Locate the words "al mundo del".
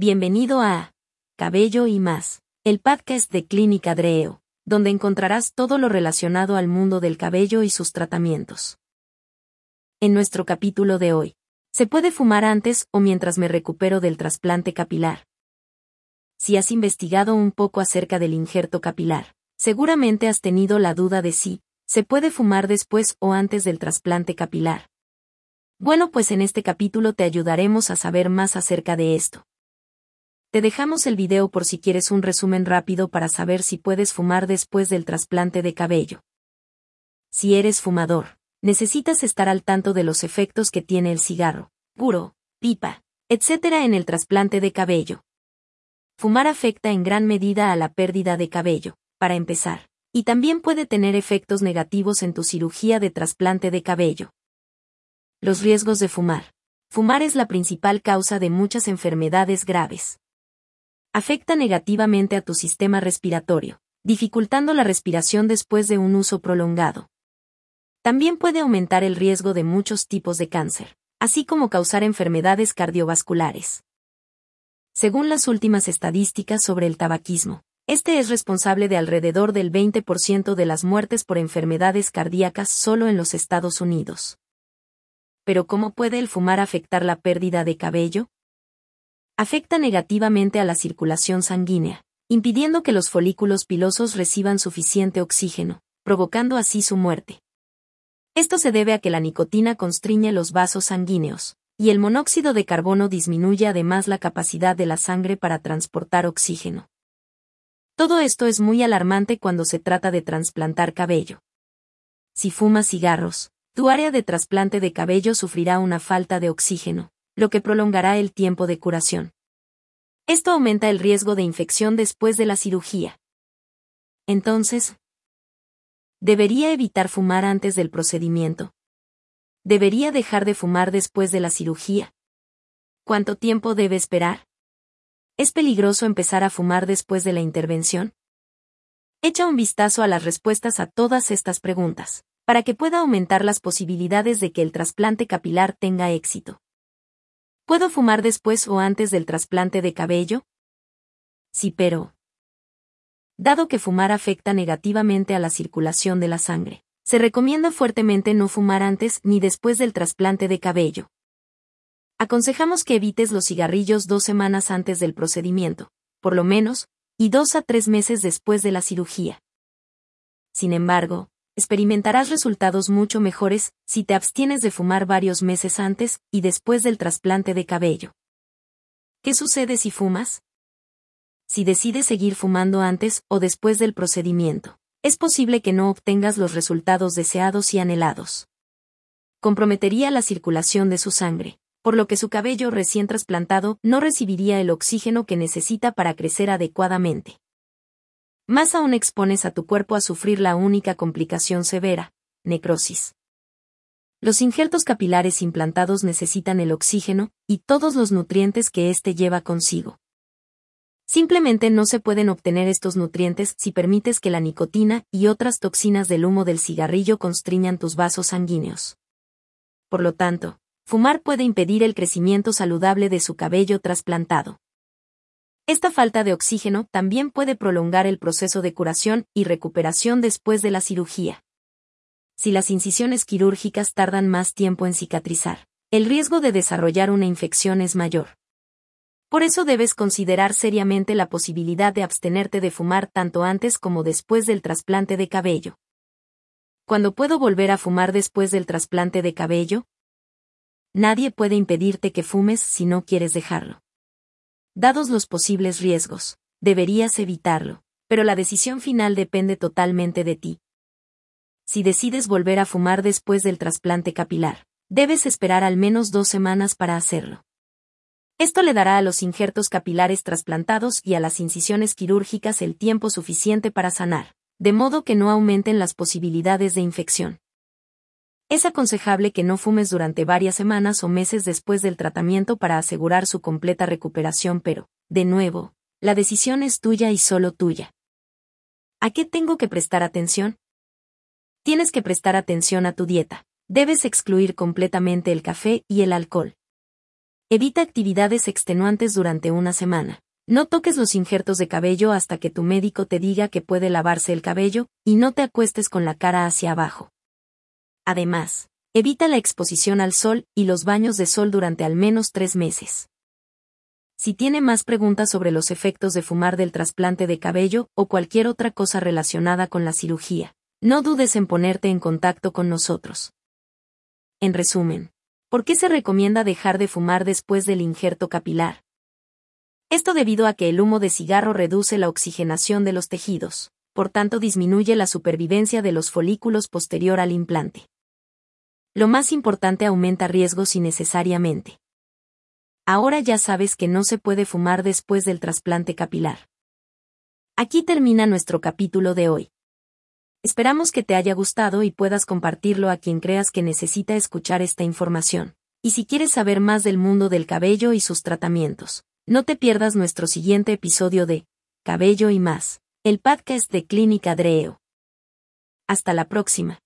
6.54-7.18